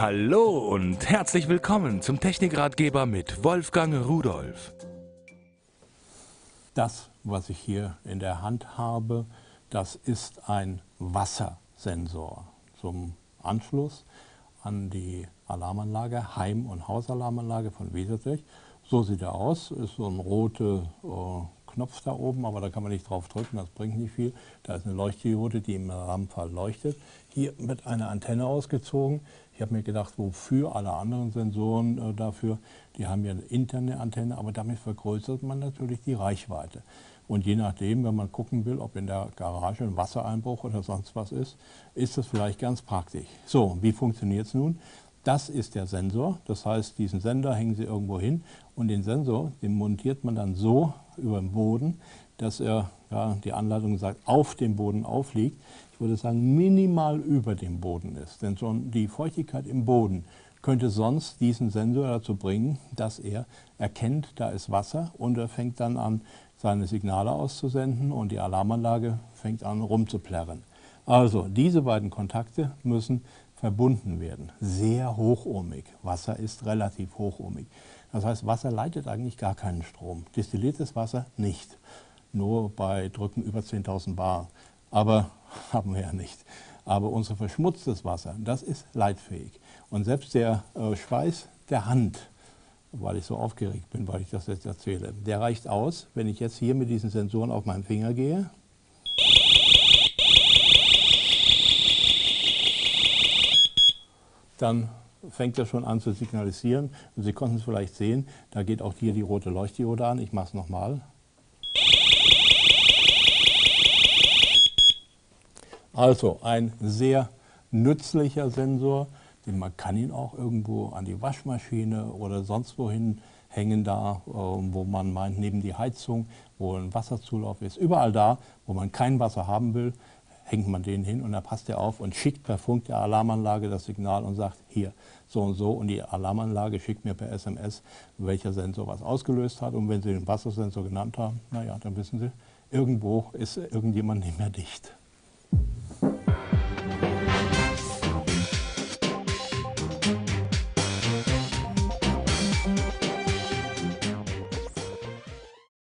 [0.00, 4.72] Hallo und herzlich willkommen zum Technikratgeber mit Wolfgang Rudolf.
[6.74, 9.26] Das, was ich hier in der Hand habe,
[9.70, 12.46] das ist ein Wassersensor
[12.80, 14.04] zum Anschluss
[14.62, 18.44] an die Alarmanlage, Heim- und Hausalarmanlage von Wesertech.
[18.84, 22.82] So sieht er aus, ist so ein roter äh, Knopf da oben, aber da kann
[22.82, 24.32] man nicht drauf drücken, das bringt nicht viel.
[24.62, 26.96] Da ist eine Leuchtdiode, die im Rahmenfall leuchtet.
[27.28, 29.20] Hier mit einer Antenne ausgezogen.
[29.54, 32.58] Ich habe mir gedacht, wofür alle anderen Sensoren äh, dafür,
[32.96, 36.82] die haben ja eine interne Antenne, aber damit vergrößert man natürlich die Reichweite.
[37.28, 41.14] Und je nachdem, wenn man gucken will, ob in der Garage ein Wassereinbruch oder sonst
[41.14, 41.58] was ist,
[41.94, 43.26] ist das vielleicht ganz praktisch.
[43.44, 44.78] So, wie funktioniert es nun?
[45.28, 49.52] Das ist der Sensor, das heißt, diesen Sender hängen Sie irgendwo hin und den Sensor,
[49.60, 51.98] den montiert man dann so über den Boden,
[52.38, 55.60] dass er, ja, die Anleitung sagt, auf dem Boden aufliegt
[55.92, 58.40] ich würde sagen, minimal über dem Boden ist.
[58.40, 60.24] Denn schon die Feuchtigkeit im Boden
[60.62, 63.44] könnte sonst diesen Sensor dazu bringen, dass er
[63.76, 66.22] erkennt, da ist Wasser und er fängt dann an,
[66.56, 70.62] seine Signale auszusenden und die Alarmanlage fängt an rumzuplärren.
[71.04, 73.24] Also diese beiden Kontakte müssen
[73.60, 74.52] verbunden werden.
[74.60, 75.84] Sehr hochohmig.
[76.02, 77.66] Wasser ist relativ hochohmig.
[78.12, 80.24] Das heißt, Wasser leitet eigentlich gar keinen Strom.
[80.36, 81.78] Destilliertes Wasser nicht.
[82.32, 84.48] Nur bei Drücken über 10.000 Bar.
[84.90, 85.30] Aber
[85.72, 86.38] haben wir ja nicht.
[86.84, 89.60] Aber unser verschmutztes Wasser, das ist leitfähig.
[89.90, 92.30] Und selbst der äh, Schweiß der Hand,
[92.92, 96.40] weil ich so aufgeregt bin, weil ich das jetzt erzähle, der reicht aus, wenn ich
[96.40, 98.48] jetzt hier mit diesen Sensoren auf meinen Finger gehe.
[104.58, 104.88] Dann
[105.30, 106.90] fängt er schon an zu signalisieren.
[107.16, 110.18] Und Sie konnten es vielleicht sehen, da geht auch hier die rote Leuchtdiode an.
[110.18, 111.00] Ich mache es nochmal.
[115.92, 117.28] Also ein sehr
[117.72, 119.08] nützlicher Sensor,
[119.46, 124.72] den man kann ihn auch irgendwo an die Waschmaschine oder sonst wohin hängen da, ähm,
[124.72, 127.76] wo man meint, neben die Heizung, wo ein Wasserzulauf ist.
[127.76, 129.92] Überall da, wo man kein Wasser haben will,
[130.50, 133.68] hängt man den hin und dann passt er auf und schickt per Funk der Alarmanlage
[133.68, 134.92] das Signal und sagt, hier,
[135.26, 135.72] so und so.
[135.72, 137.82] Und die Alarmanlage schickt mir per SMS,
[138.16, 139.74] welcher Sensor was ausgelöst hat.
[139.74, 142.30] Und wenn Sie den Wassersensor genannt haben, naja, dann wissen Sie,
[142.70, 144.94] irgendwo ist irgendjemand nicht mehr dicht.